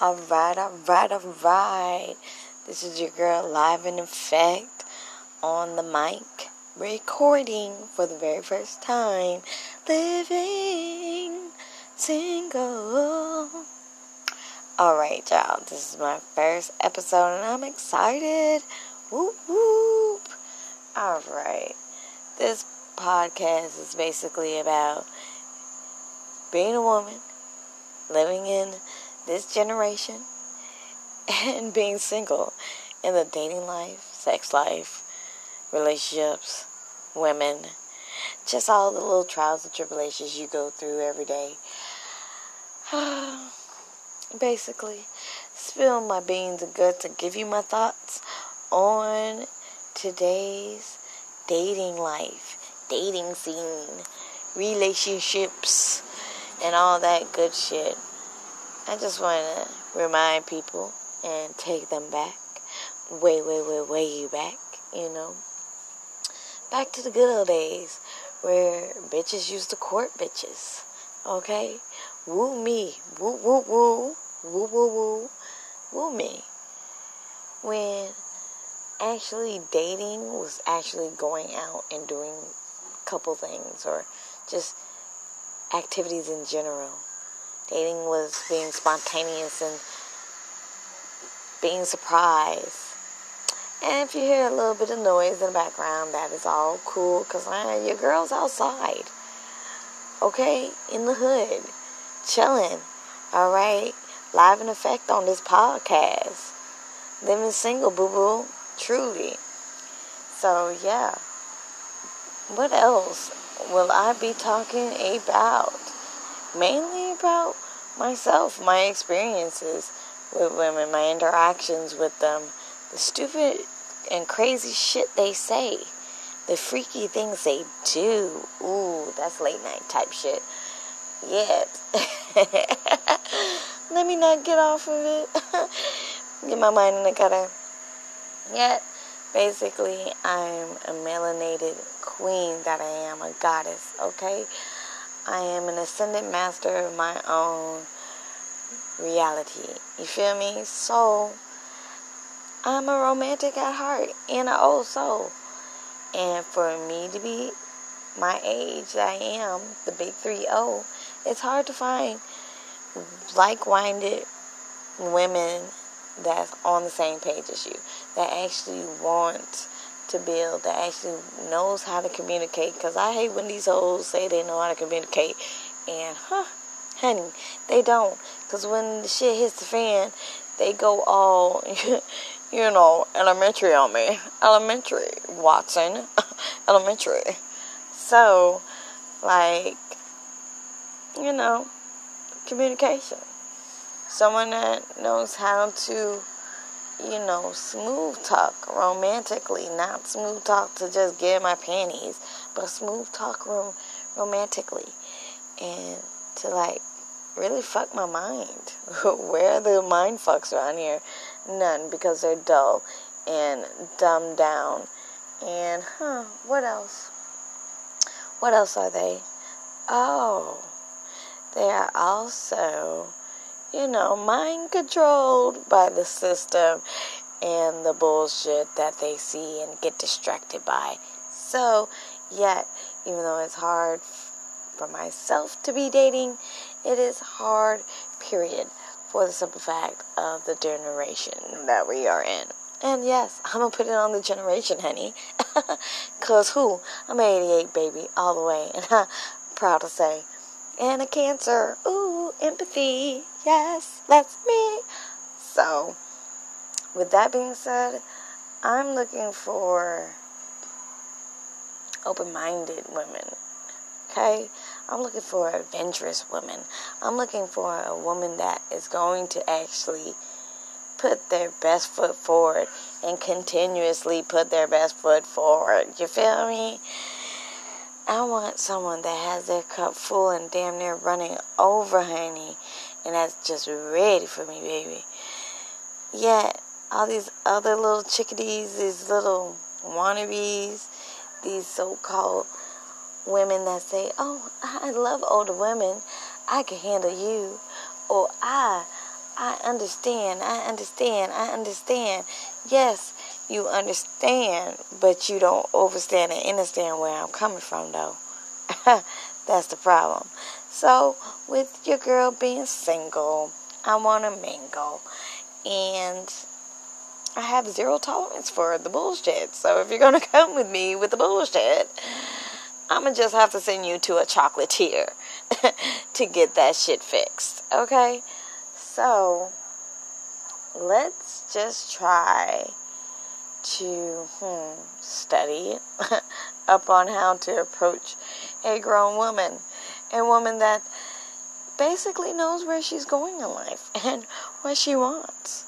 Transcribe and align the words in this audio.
Alright, 0.00 0.56
alright, 0.58 1.12
alright. 1.12 2.16
This 2.66 2.82
is 2.82 2.98
your 2.98 3.10
girl 3.10 3.46
live 3.48 3.84
in 3.84 3.98
effect 3.98 4.84
on 5.42 5.76
the 5.76 5.82
mic, 5.82 6.48
recording 6.76 7.74
for 7.94 8.06
the 8.06 8.16
very 8.16 8.42
first 8.42 8.82
time, 8.82 9.42
living 9.86 11.50
single. 11.94 13.50
Alright, 14.80 15.30
y'all, 15.30 15.62
this 15.68 15.92
is 15.92 16.00
my 16.00 16.18
first 16.34 16.72
episode 16.82 17.36
and 17.36 17.44
I'm 17.44 17.62
excited. 17.62 18.62
Whoop 19.10 19.36
whoop. 19.46 20.22
Alright, 20.96 21.76
this 22.38 22.64
podcast 22.96 23.78
is 23.78 23.94
basically 23.96 24.58
about 24.58 25.06
being 26.50 26.74
a 26.74 26.82
woman, 26.82 27.20
living 28.10 28.46
in 28.46 28.72
this 29.26 29.52
generation 29.52 30.22
and 31.44 31.72
being 31.72 31.98
single 31.98 32.52
in 33.02 33.14
the 33.14 33.24
dating 33.24 33.66
life, 33.66 34.08
sex 34.12 34.52
life, 34.52 35.02
relationships, 35.72 36.66
women, 37.14 37.58
just 38.46 38.68
all 38.68 38.92
the 38.92 39.00
little 39.00 39.24
trials 39.24 39.64
and 39.64 39.72
tribulations 39.74 40.38
you 40.38 40.46
go 40.46 40.70
through 40.70 41.00
every 41.00 41.24
day. 41.24 41.54
Basically, 44.38 45.00
spill 45.54 46.00
my 46.00 46.20
beans 46.20 46.62
and 46.62 46.74
guts 46.74 47.04
and 47.04 47.16
give 47.16 47.36
you 47.36 47.46
my 47.46 47.62
thoughts 47.62 48.20
on 48.70 49.46
today's 49.94 50.98
dating 51.46 51.96
life, 51.96 52.56
dating 52.88 53.34
scene, 53.34 54.04
relationships, 54.56 56.02
and 56.64 56.74
all 56.74 56.98
that 57.00 57.32
good 57.32 57.54
shit. 57.54 57.96
I 58.88 58.96
just 58.96 59.20
want 59.20 59.40
to 59.46 59.98
remind 59.98 60.46
people 60.46 60.92
and 61.24 61.56
take 61.56 61.88
them 61.88 62.10
back, 62.10 62.36
way, 63.12 63.40
way, 63.40 63.62
way, 63.62 63.80
way 63.80 64.26
back, 64.26 64.58
you 64.92 65.08
know. 65.08 65.36
Back 66.68 66.90
to 66.92 67.02
the 67.02 67.12
good 67.12 67.32
old 67.32 67.46
days 67.46 68.00
where 68.40 68.92
bitches 69.08 69.52
used 69.52 69.70
to 69.70 69.76
court 69.76 70.10
bitches, 70.18 70.82
okay? 71.24 71.76
Woo 72.26 72.60
me, 72.60 72.96
woo, 73.20 73.36
woo, 73.36 73.64
woo, 73.68 74.16
woo, 74.42 74.66
woo, 74.66 74.88
woo, 74.88 75.30
woo 75.92 76.16
me. 76.16 76.42
When 77.62 78.08
actually 79.00 79.60
dating 79.70 80.32
was 80.32 80.60
actually 80.66 81.10
going 81.16 81.54
out 81.54 81.84
and 81.92 82.08
doing 82.08 82.34
couple 83.04 83.36
things 83.36 83.86
or 83.86 84.06
just 84.50 84.74
activities 85.72 86.28
in 86.28 86.44
general 86.44 86.98
Dating 87.72 88.04
was 88.04 88.44
being 88.50 88.70
spontaneous 88.70 89.62
and 89.62 89.80
being 91.62 91.86
surprised. 91.86 92.92
And 93.82 94.06
if 94.06 94.14
you 94.14 94.20
hear 94.20 94.46
a 94.46 94.50
little 94.50 94.74
bit 94.74 94.90
of 94.90 94.98
noise 94.98 95.40
in 95.40 95.46
the 95.46 95.52
background, 95.52 96.12
that 96.12 96.32
is 96.32 96.44
all 96.44 96.80
cool 96.84 97.24
because 97.24 97.46
your 97.86 97.96
girl's 97.96 98.30
outside. 98.30 99.04
Okay? 100.20 100.72
In 100.92 101.06
the 101.06 101.14
hood. 101.14 101.62
Chilling. 102.26 102.80
Alright? 103.32 103.94
Live 104.34 104.60
in 104.60 104.68
effect 104.68 105.10
on 105.10 105.24
this 105.24 105.40
podcast. 105.40 106.52
Living 107.26 107.52
single, 107.52 107.90
boo 107.90 108.08
boo. 108.08 108.44
Truly. 108.76 109.36
So, 110.36 110.76
yeah. 110.84 111.14
What 112.54 112.72
else 112.72 113.30
will 113.70 113.90
I 113.90 114.12
be 114.12 114.34
talking 114.34 114.92
about? 115.16 115.91
Mainly 116.58 117.12
about 117.12 117.56
myself, 117.98 118.62
my 118.62 118.80
experiences 118.80 119.90
with 120.34 120.56
women, 120.56 120.90
my 120.92 121.10
interactions 121.10 121.94
with 121.94 122.18
them, 122.20 122.42
the 122.90 122.98
stupid 122.98 123.60
and 124.10 124.28
crazy 124.28 124.72
shit 124.72 125.14
they 125.16 125.32
say, 125.32 125.78
the 126.46 126.56
freaky 126.56 127.06
things 127.06 127.44
they 127.44 127.64
do. 127.84 128.46
Ooh, 128.62 129.12
that's 129.16 129.40
late 129.40 129.62
night 129.62 129.88
type 129.88 130.12
shit. 130.12 130.42
Yet, 131.26 131.80
let 133.92 134.06
me 134.06 134.16
not 134.16 134.44
get 134.44 134.58
off 134.58 134.88
of 134.88 135.04
it. 135.04 135.28
get 136.48 136.58
my 136.58 136.70
mind 136.70 136.96
in 136.96 137.02
the 137.04 137.12
gutter. 137.12 137.48
Yet, 138.52 138.82
basically, 139.32 140.12
I'm 140.24 140.68
a 140.86 140.92
melanated 140.92 141.76
queen 142.00 142.62
that 142.64 142.80
I 142.80 143.08
am, 143.10 143.22
a 143.22 143.32
goddess, 143.40 143.94
okay? 144.02 144.44
I 145.26 145.38
am 145.38 145.68
an 145.68 145.78
ascended 145.78 146.30
master 146.30 146.76
of 146.78 146.96
my 146.96 147.20
own 147.28 147.82
reality. 148.98 149.68
You 149.96 150.04
feel 150.04 150.36
me? 150.36 150.64
So, 150.64 151.30
I'm 152.64 152.88
a 152.88 152.98
romantic 152.98 153.56
at 153.56 153.74
heart 153.74 154.10
and 154.28 154.48
an 154.48 154.56
old 154.58 154.86
soul. 154.86 155.30
And 156.12 156.44
for 156.44 156.76
me 156.88 157.08
to 157.12 157.20
be 157.20 157.52
my 158.18 158.40
age 158.44 158.96
I 158.96 159.14
am, 159.14 159.60
the 159.84 159.92
big 159.92 160.14
3 160.14 160.42
0, 160.42 160.84
it's 161.24 161.40
hard 161.40 161.66
to 161.68 161.72
find 161.72 162.20
like 163.36 163.66
minded 163.66 164.24
women 164.98 165.62
that's 166.22 166.52
on 166.64 166.82
the 166.82 166.90
same 166.90 167.20
page 167.20 167.48
as 167.50 167.64
you, 167.64 167.76
that 168.16 168.32
actually 168.32 168.84
want 169.00 169.68
to 170.12 170.18
build 170.18 170.62
that 170.62 170.88
actually 170.88 171.18
knows 171.50 171.82
how 171.82 172.00
to 172.00 172.08
communicate. 172.08 172.74
Because 172.74 172.96
I 172.96 173.12
hate 173.12 173.32
when 173.32 173.48
these 173.48 173.66
hoes 173.66 174.06
say 174.06 174.28
they 174.28 174.42
know 174.42 174.60
how 174.60 174.68
to 174.68 174.74
communicate. 174.74 175.36
And, 175.88 176.16
huh, 176.16 176.44
honey, 176.96 177.30
they 177.68 177.82
don't. 177.82 178.18
Because 178.46 178.66
when 178.66 179.02
the 179.02 179.08
shit 179.08 179.36
hits 179.36 179.58
the 179.58 179.64
fan, 179.64 180.12
they 180.58 180.72
go 180.72 181.02
all, 181.02 181.64
you 182.52 182.70
know, 182.70 183.06
elementary 183.14 183.74
on 183.74 183.92
me. 183.92 184.18
Elementary, 184.42 185.10
Watson. 185.28 186.04
elementary. 186.68 187.36
So, 187.92 188.62
like, 189.22 189.76
you 191.16 191.32
know, 191.32 191.66
communication. 192.46 193.18
Someone 194.08 194.50
that 194.50 195.00
knows 195.00 195.36
how 195.36 195.70
to 195.70 196.20
you 197.00 197.18
know, 197.18 197.52
smooth 197.52 198.22
talk 198.22 198.66
romantically, 198.74 199.68
not 199.68 200.06
smooth 200.06 200.44
talk 200.44 200.74
to 200.76 200.90
just 200.90 201.18
get 201.18 201.42
my 201.42 201.54
panties, 201.54 202.20
but 202.54 202.68
smooth 202.68 203.10
talk 203.12 203.46
rom- 203.46 203.74
romantically, 204.16 204.88
and 205.60 205.98
to 206.36 206.48
like 206.48 206.82
really 207.36 207.62
fuck 207.62 207.94
my 207.94 208.06
mind. 208.06 208.74
Where 209.04 209.52
are 209.52 209.60
the 209.60 209.82
mind 209.82 210.18
fucks 210.18 210.52
around 210.52 210.78
here? 210.78 211.00
None, 211.48 211.90
because 211.90 212.20
they're 212.20 212.36
dull 212.36 212.82
and 213.26 213.64
dumbed 213.98 214.36
down. 214.36 214.86
And 215.44 215.82
huh, 215.98 216.24
what 216.46 216.64
else? 216.64 217.10
What 218.40 218.52
else 218.52 218.76
are 218.76 218.90
they? 218.90 219.20
Oh, 219.88 220.62
they 221.54 221.68
are 221.70 221.90
also 221.94 223.08
you 223.72 223.88
know, 223.88 224.16
mind 224.16 224.70
controlled 224.70 225.68
by 225.68 225.88
the 225.88 226.04
system 226.04 226.80
and 227.40 227.84
the 227.84 227.92
bullshit 227.92 228.74
that 228.76 228.98
they 229.00 229.16
see 229.16 229.62
and 229.62 229.80
get 229.80 229.98
distracted 229.98 230.64
by. 230.64 230.96
So, 231.30 231.88
yet, 232.30 232.68
even 233.04 233.20
though 233.20 233.38
it's 233.38 233.54
hard 233.54 234.00
for 234.02 234.86
myself 234.86 235.62
to 235.64 235.72
be 235.72 235.90
dating, 235.90 236.38
it 236.84 236.98
is 236.98 237.18
hard, 237.18 237.82
period, 238.20 238.68
for 239.10 239.26
the 239.26 239.32
simple 239.32 239.60
fact 239.60 240.04
of 240.16 240.44
the 240.44 240.54
generation 240.54 241.66
that 241.66 241.88
we 241.88 242.06
are 242.06 242.22
in. 242.22 242.46
And 242.82 243.04
yes, 243.04 243.40
I'm 243.44 243.60
gonna 243.60 243.70
put 243.70 243.86
it 243.86 243.92
on 243.92 244.12
the 244.12 244.20
generation, 244.20 244.80
honey. 244.80 245.14
Cause 246.20 246.50
who? 246.50 246.80
I'm 247.08 247.20
88, 247.20 247.72
baby, 247.72 248.08
all 248.16 248.34
the 248.34 248.42
way. 248.42 248.70
And 248.74 248.86
I'm 248.90 249.06
proud 249.54 249.82
to 249.82 249.88
say. 249.88 250.22
And 250.80 251.02
a 251.02 251.06
cancer. 251.06 251.76
Ooh, 251.86 252.32
empathy. 252.40 253.22
Yes, 253.44 254.02
that's 254.08 254.36
me. 254.46 254.80
So, 255.38 255.96
with 256.94 257.10
that 257.10 257.32
being 257.32 257.54
said, 257.54 258.00
I'm 258.62 258.94
looking 258.94 259.32
for 259.32 260.10
open 262.06 262.32
minded 262.32 262.84
women. 262.88 263.34
Okay? 264.10 264.48
I'm 264.88 265.00
looking 265.00 265.20
for 265.20 265.50
adventurous 265.50 266.24
women. 266.32 266.60
I'm 267.00 267.16
looking 267.16 267.46
for 267.46 267.82
a 267.82 267.96
woman 267.96 268.36
that 268.36 268.62
is 268.70 268.88
going 268.88 269.28
to 269.28 269.48
actually 269.48 270.14
put 270.98 271.30
their 271.30 271.50
best 271.60 271.88
foot 271.88 272.14
forward 272.14 272.68
and 273.02 273.20
continuously 273.20 274.22
put 274.22 274.50
their 274.50 274.68
best 274.68 274.96
foot 274.96 275.26
forward. 275.26 275.86
You 275.98 276.06
feel 276.06 276.48
me? 276.48 276.80
I 278.08 278.24
want 278.24 278.58
someone 278.58 279.02
that 279.02 279.16
has 279.16 279.46
their 279.46 279.62
cup 279.62 279.94
full 279.94 280.30
and 280.30 280.50
damn 280.50 280.78
near 280.78 280.94
running 280.94 281.36
over, 281.58 282.02
honey. 282.02 282.56
And 283.04 283.14
that's 283.14 283.36
just 283.46 283.68
ready 283.68 284.26
for 284.26 284.44
me, 284.44 284.60
baby. 284.60 285.04
Yet, 286.12 286.60
all 286.90 287.06
these 287.06 287.30
other 287.46 287.74
little 287.74 288.02
chickadees, 288.02 288.78
these 288.78 289.08
little 289.08 289.56
wannabes, 289.84 290.86
these 291.42 291.66
so 291.66 291.96
called 291.96 292.46
women 293.26 293.64
that 293.64 293.82
say, 293.82 294.10
Oh, 294.18 294.50
I 294.62 294.90
love 294.90 295.24
older 295.28 295.52
women, 295.52 296.02
I 296.48 296.62
can 296.62 296.78
handle 296.78 297.10
you, 297.10 297.60
or 298.08 298.28
I 298.42 298.84
I 299.36 299.58
understand, 299.64 300.42
I 300.42 300.66
understand, 300.68 301.32
I 301.32 301.48
understand. 301.52 302.24
Yes, 302.68 303.14
you 303.48 303.68
understand, 303.68 304.78
but 305.00 305.28
you 305.28 305.38
don't 305.38 305.66
overstand 305.72 306.32
and 306.32 306.48
understand 306.48 306.98
where 306.98 307.22
I'm 307.22 307.28
coming 307.28 307.60
from, 307.60 307.92
though. 307.92 308.16
That's 309.46 309.66
the 309.66 309.76
problem. 309.76 310.28
So, 310.70 311.16
with 311.48 311.80
your 311.84 311.98
girl 311.98 312.30
being 312.30 312.66
single, 312.66 313.52
I 313.84 313.96
want 313.96 314.24
to 314.24 314.30
mingle. 314.30 315.00
And 315.66 316.32
I 317.36 317.42
have 317.42 317.68
zero 317.68 317.98
tolerance 317.98 318.50
for 318.50 318.76
the 318.78 318.88
bullshit. 318.88 319.54
So, 319.54 319.80
if 319.80 319.90
you're 319.90 319.98
going 319.98 320.14
to 320.20 320.26
come 320.26 320.54
with 320.54 320.70
me 320.70 320.96
with 320.96 321.10
the 321.10 321.16
bullshit, 321.16 321.90
I'm 322.88 323.02
going 323.02 323.14
to 323.14 323.20
just 323.20 323.34
have 323.34 323.50
to 323.52 323.60
send 323.60 323.86
you 323.86 323.98
to 323.98 324.16
a 324.16 324.24
chocolatier 324.24 325.10
to 326.14 326.26
get 326.26 326.54
that 326.54 326.76
shit 326.76 327.02
fixed. 327.02 327.62
Okay? 327.72 328.22
So, 328.76 329.50
let's 330.74 331.42
just 331.52 331.92
try 331.92 332.70
to 333.78 334.28
hmm, 334.38 334.80
study 335.00 335.78
up 336.68 336.90
on 336.90 337.08
how 337.08 337.36
to 337.36 337.60
approach 337.60 338.16
a 338.64 338.78
grown 338.78 339.16
woman, 339.16 339.52
a 340.12 340.24
woman 340.24 340.58
that 340.58 340.82
basically 341.78 342.32
knows 342.34 342.66
where 342.66 342.82
she's 342.82 343.06
going 343.06 343.36
in 343.36 343.48
life 343.48 343.90
and 344.04 344.24
what 344.60 344.76
she 344.76 344.94
wants. 344.94 345.64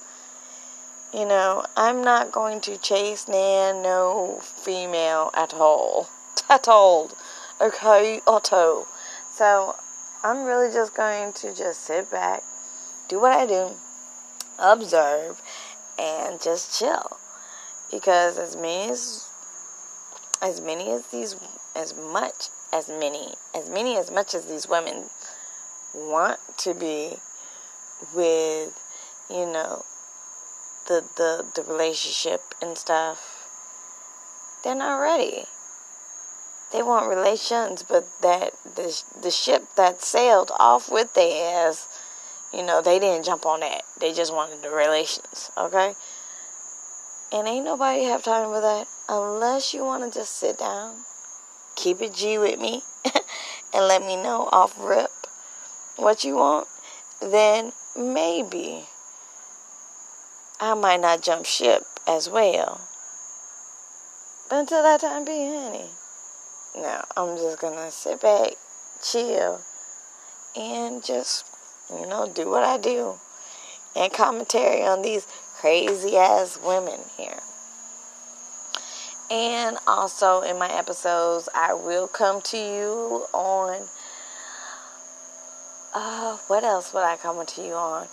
You 1.14 1.24
know, 1.26 1.64
I'm 1.76 2.02
not 2.02 2.32
going 2.32 2.60
to 2.62 2.76
chase 2.76 3.28
Nan, 3.28 3.82
no 3.82 4.40
female 4.42 5.30
at 5.34 5.54
all. 5.54 6.08
At 6.50 6.68
all. 6.68 7.10
Okay, 7.58 8.20
Otto. 8.26 8.86
So, 9.32 9.76
I'm 10.22 10.44
really 10.44 10.70
just 10.70 10.94
going 10.94 11.32
to 11.34 11.54
just 11.54 11.80
sit 11.80 12.10
back, 12.10 12.42
do 13.08 13.20
what 13.20 13.32
I 13.32 13.46
do, 13.46 13.70
observe, 14.58 15.40
and 15.98 16.42
just 16.42 16.78
chill 16.78 17.18
because 17.94 18.38
as 18.38 18.56
many 18.56 18.90
as 18.90 19.28
as 20.42 20.60
many 20.60 20.90
as 20.90 21.06
these 21.06 21.36
as 21.76 21.94
much 21.94 22.48
as 22.72 22.88
many 22.88 23.34
as 23.54 23.70
many 23.70 23.96
as 23.96 24.10
much 24.10 24.34
as 24.34 24.46
these 24.46 24.68
women 24.68 25.04
want 25.94 26.40
to 26.58 26.74
be 26.74 27.14
with 28.12 28.76
you 29.30 29.46
know 29.46 29.84
the 30.88 31.04
the 31.16 31.46
the 31.54 31.62
relationship 31.62 32.42
and 32.60 32.76
stuff 32.76 33.30
they're 34.64 34.74
not 34.74 34.96
ready. 34.96 35.44
They 36.72 36.82
want 36.82 37.08
relations 37.08 37.84
but 37.84 38.08
that 38.22 38.54
the 38.64 39.02
the 39.22 39.30
ship 39.30 39.62
that 39.76 40.02
sailed 40.02 40.50
off 40.58 40.90
with 40.90 41.14
their 41.14 41.68
ass 41.68 41.86
you 42.52 42.64
know 42.64 42.82
they 42.82 42.98
didn't 42.98 43.24
jump 43.24 43.46
on 43.46 43.60
that. 43.60 43.82
They 44.00 44.12
just 44.12 44.34
wanted 44.34 44.62
the 44.62 44.70
relations 44.70 45.52
okay 45.56 45.94
and 47.34 47.48
ain't 47.48 47.64
nobody 47.64 48.04
have 48.04 48.22
time 48.22 48.48
for 48.48 48.60
that 48.60 48.86
unless 49.08 49.74
you 49.74 49.84
want 49.84 50.04
to 50.04 50.18
just 50.18 50.36
sit 50.36 50.56
down, 50.56 50.94
keep 51.74 52.00
it 52.00 52.14
G 52.14 52.38
with 52.38 52.60
me, 52.60 52.84
and 53.74 53.88
let 53.88 54.02
me 54.02 54.14
know 54.14 54.48
off 54.52 54.76
rip 54.78 55.10
what 55.96 56.22
you 56.22 56.36
want. 56.36 56.68
Then 57.20 57.72
maybe 57.96 58.84
I 60.60 60.74
might 60.74 61.00
not 61.00 61.22
jump 61.22 61.44
ship 61.44 61.84
as 62.06 62.30
well. 62.30 62.80
But 64.48 64.60
until 64.60 64.84
that 64.84 65.00
time 65.00 65.24
be, 65.24 65.32
honey, 65.32 65.90
no, 66.76 67.02
I'm 67.16 67.36
just 67.36 67.58
gonna 67.58 67.90
sit 67.90 68.20
back, 68.20 68.52
chill, 69.02 69.60
and 70.54 71.02
just, 71.02 71.46
you 71.90 72.06
know, 72.06 72.30
do 72.32 72.48
what 72.48 72.62
I 72.62 72.78
do. 72.78 73.14
And 73.96 74.12
commentary 74.12 74.82
on 74.82 75.02
these 75.02 75.26
crazy 75.64 76.14
ass 76.14 76.58
women 76.62 77.00
here. 77.16 77.40
And 79.30 79.78
also 79.86 80.42
in 80.42 80.58
my 80.58 80.70
episodes, 80.70 81.48
I 81.54 81.72
will 81.72 82.06
come 82.06 82.42
to 82.42 82.58
you 82.58 83.24
on. 83.32 83.80
Uh, 85.94 86.36
what 86.48 86.64
else 86.64 86.92
would 86.92 87.04
I 87.04 87.16
come 87.16 87.46
to 87.46 87.62
you 87.62 87.72
on? 87.72 88.08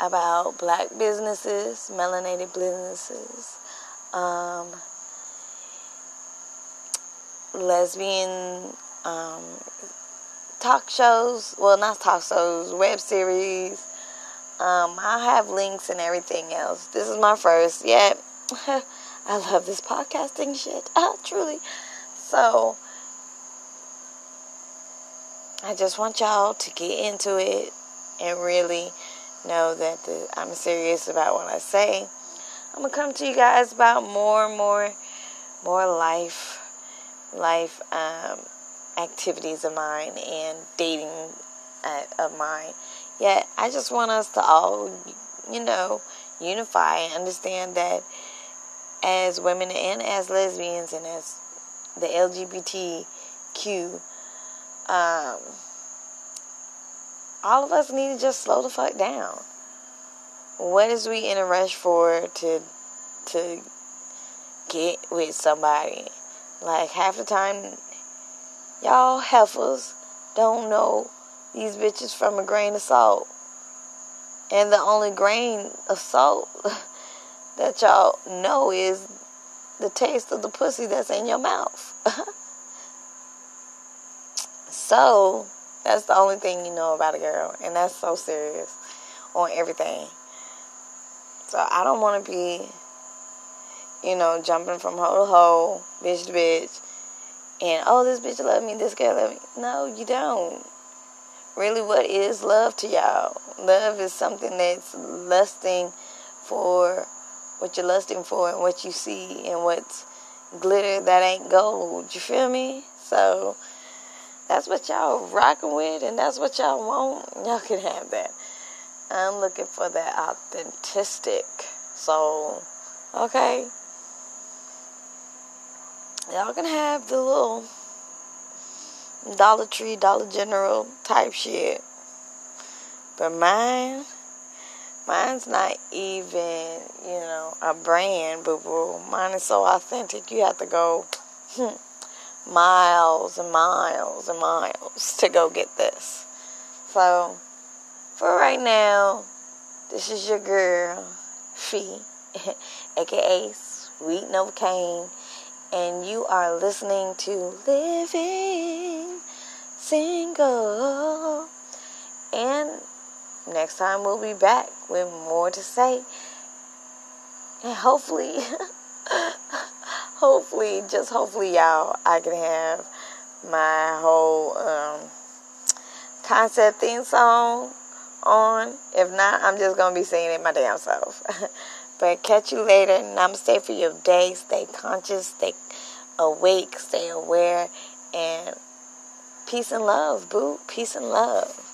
About 0.00 0.58
black 0.58 0.88
businesses, 0.98 1.92
melanated 1.94 2.52
businesses, 2.52 3.58
um, 4.12 4.66
lesbian 7.54 8.72
um, 9.04 9.44
talk 10.58 10.90
shows. 10.90 11.54
Well, 11.56 11.78
not 11.78 12.00
talk 12.00 12.24
shows, 12.24 12.74
web 12.74 12.98
series 12.98 13.80
um, 14.60 14.98
I 15.00 15.24
have 15.24 15.48
links 15.48 15.88
and 15.88 15.98
everything 16.00 16.52
else. 16.52 16.86
This 16.88 17.08
is 17.08 17.16
my 17.16 17.34
first. 17.34 17.82
Yeah, 17.82 18.12
I 18.66 18.82
love 19.26 19.64
this 19.64 19.80
podcasting 19.80 20.54
shit. 20.54 20.90
Uh, 20.94 21.14
truly. 21.24 21.60
So, 22.18 22.76
I 25.64 25.74
just 25.74 25.98
want 25.98 26.20
y'all 26.20 26.52
to 26.52 26.70
get 26.72 26.98
into 26.98 27.38
it 27.38 27.72
and 28.20 28.38
really 28.38 28.90
know 29.46 29.74
that 29.74 30.04
the, 30.04 30.28
I'm 30.36 30.52
serious 30.52 31.08
about 31.08 31.34
what 31.34 31.46
I 31.46 31.58
say. 31.58 32.06
I'm 32.74 32.82
gonna 32.82 32.92
come 32.92 33.14
to 33.14 33.26
you 33.26 33.34
guys 33.34 33.72
about 33.72 34.02
more 34.02 34.44
and 34.44 34.58
more, 34.58 34.92
more 35.64 35.86
life, 35.86 36.58
life 37.34 37.80
um, 37.92 38.40
activities 38.98 39.64
of 39.64 39.74
mine 39.74 40.12
and 40.18 40.58
dating 40.76 41.08
uh, 41.82 42.02
of 42.18 42.36
mine 42.36 42.74
Yet, 43.20 43.46
I 43.58 43.68
just 43.70 43.92
want 43.92 44.10
us 44.10 44.28
to 44.28 44.40
all, 44.40 44.90
you 45.52 45.62
know, 45.62 46.00
unify 46.40 47.00
and 47.00 47.12
understand 47.12 47.74
that 47.74 48.02
as 49.02 49.38
women 49.38 49.70
and 49.70 50.02
as 50.02 50.30
lesbians 50.30 50.94
and 50.94 51.06
as 51.06 51.36
the 51.98 52.06
LGBTQ, 52.06 54.00
um, 54.88 55.38
all 57.44 57.64
of 57.64 57.72
us 57.72 57.92
need 57.92 58.14
to 58.14 58.18
just 58.18 58.40
slow 58.40 58.62
the 58.62 58.70
fuck 58.70 58.96
down. 58.96 59.38
What 60.56 60.90
is 60.90 61.06
we 61.06 61.30
in 61.30 61.36
a 61.36 61.44
rush 61.44 61.74
for 61.74 62.26
to 62.26 62.62
to 63.26 63.60
get 64.70 64.96
with 65.10 65.34
somebody? 65.34 66.06
Like 66.62 66.90
half 66.90 67.18
the 67.18 67.24
time, 67.24 67.76
y'all 68.82 69.18
heifers 69.18 69.94
don't 70.34 70.70
know 70.70 71.10
these 71.54 71.76
bitches 71.76 72.16
from 72.16 72.38
a 72.38 72.44
grain 72.44 72.74
of 72.74 72.82
salt. 72.82 73.28
And 74.52 74.72
the 74.72 74.78
only 74.78 75.10
grain 75.10 75.70
of 75.88 75.98
salt 75.98 76.48
that 77.58 77.80
y'all 77.82 78.18
know 78.28 78.70
is 78.70 79.06
the 79.78 79.90
taste 79.90 80.32
of 80.32 80.42
the 80.42 80.48
pussy 80.48 80.86
that's 80.86 81.10
in 81.10 81.26
your 81.26 81.38
mouth. 81.38 81.94
so, 84.70 85.46
that's 85.84 86.04
the 86.04 86.16
only 86.16 86.36
thing 86.36 86.66
you 86.66 86.74
know 86.74 86.94
about 86.94 87.14
a 87.14 87.18
girl. 87.18 87.54
And 87.62 87.74
that's 87.74 87.94
so 87.94 88.14
serious 88.14 88.74
on 89.34 89.50
everything. 89.52 90.06
So, 91.48 91.66
I 91.70 91.82
don't 91.84 92.00
want 92.00 92.24
to 92.24 92.30
be, 92.30 92.68
you 94.04 94.16
know, 94.16 94.40
jumping 94.42 94.78
from 94.78 94.96
hole 94.96 95.24
to 95.24 95.30
hole, 95.30 95.82
bitch 96.02 96.26
to 96.26 96.32
bitch. 96.32 96.80
And, 97.62 97.84
oh, 97.86 98.04
this 98.04 98.20
bitch 98.20 98.44
love 98.44 98.62
me, 98.62 98.74
this 98.74 98.94
girl 98.94 99.14
love 99.14 99.30
me. 99.30 99.38
No, 99.58 99.86
you 99.86 100.04
don't 100.04 100.64
really 101.56 101.82
what 101.82 102.06
is 102.06 102.42
love 102.42 102.76
to 102.76 102.88
y'all? 102.88 103.40
Love 103.58 104.00
is 104.00 104.12
something 104.12 104.56
that's 104.56 104.94
lusting 104.94 105.92
for 106.44 107.06
what 107.58 107.76
you're 107.76 107.86
lusting 107.86 108.24
for 108.24 108.50
and 108.50 108.60
what 108.60 108.84
you 108.84 108.92
see 108.92 109.46
and 109.46 109.62
what's 109.62 110.04
glitter 110.58 111.04
that 111.04 111.22
ain't 111.22 111.50
gold. 111.50 112.14
You 112.14 112.20
feel 112.20 112.48
me? 112.48 112.84
So 113.04 113.56
that's 114.48 114.66
what 114.66 114.88
y'all 114.88 115.26
rocking 115.28 115.74
with 115.74 116.02
and 116.02 116.18
that's 116.18 116.38
what 116.38 116.58
y'all 116.58 116.86
want. 116.86 117.28
Y'all 117.46 117.60
can 117.60 117.80
have 117.80 118.10
that. 118.10 118.32
I'm 119.10 119.36
looking 119.36 119.66
for 119.66 119.88
that 119.88 120.16
authentic 120.16 121.44
soul. 121.94 122.62
Okay? 123.14 123.66
Y'all 126.32 126.54
can 126.54 126.64
have 126.64 127.08
the 127.08 127.20
little 127.20 127.64
Dollar 129.36 129.66
Tree, 129.66 129.96
Dollar 129.96 130.28
General 130.28 130.86
type 131.04 131.32
shit. 131.32 131.82
But 133.18 133.30
mine, 133.30 134.04
mine's 135.06 135.46
not 135.46 135.76
even, 135.92 136.80
you 137.04 137.20
know, 137.20 137.54
a 137.60 137.74
brand, 137.74 138.44
boo 138.44 138.58
boo. 138.58 138.98
Mine 139.10 139.32
is 139.32 139.42
so 139.42 139.66
authentic, 139.66 140.30
you 140.30 140.44
have 140.44 140.58
to 140.58 140.66
go 140.66 141.06
hmm, 141.50 141.76
miles 142.50 143.36
and 143.36 143.52
miles 143.52 144.28
and 144.28 144.38
miles 144.38 145.16
to 145.18 145.28
go 145.28 145.50
get 145.50 145.76
this. 145.76 146.24
So, 146.88 147.36
for 148.16 148.36
right 148.36 148.60
now, 148.60 149.24
this 149.90 150.10
is 150.10 150.28
your 150.28 150.38
girl, 150.38 151.04
Fee, 151.54 151.98
aka 152.96 153.52
Sweet 153.98 154.24
Novocaine 154.30 155.10
and 155.72 156.04
you 156.04 156.26
are 156.26 156.56
listening 156.56 157.14
to 157.18 157.54
Living 157.66 159.20
Single. 159.78 161.48
And 162.32 162.80
next 163.52 163.78
time 163.78 164.02
we'll 164.02 164.20
be 164.20 164.34
back 164.34 164.68
with 164.88 165.08
more 165.08 165.50
to 165.50 165.60
say. 165.60 166.02
And 167.62 167.74
hopefully, 167.74 168.38
hopefully, 170.16 170.82
just 170.88 171.10
hopefully, 171.10 171.54
y'all, 171.54 171.96
I 172.04 172.20
can 172.20 172.34
have 172.34 172.86
my 173.48 173.98
whole 174.00 174.56
um, 174.58 175.00
concept 176.24 176.80
theme 176.80 177.04
song 177.04 177.70
on. 178.22 178.74
If 178.96 179.10
not, 179.12 179.42
I'm 179.42 179.58
just 179.58 179.76
going 179.76 179.94
to 179.94 180.00
be 180.00 180.04
singing 180.04 180.30
it 180.30 180.42
my 180.42 180.52
damn 180.52 180.78
self. 180.78 181.22
but 182.00 182.22
catch 182.22 182.50
you 182.50 182.62
later. 182.62 182.94
Namaste 182.94 183.62
for 183.62 183.72
your 183.72 183.92
day. 184.02 184.34
Stay 184.34 184.66
conscious, 184.72 185.28
stay 185.28 185.52
awake, 186.18 186.78
stay 186.78 187.10
aware, 187.10 187.68
and 188.14 188.56
peace 189.46 189.70
and 189.70 189.84
love, 189.84 190.30
boo. 190.30 190.58
Peace 190.66 190.96
and 190.96 191.10
love. 191.10 191.69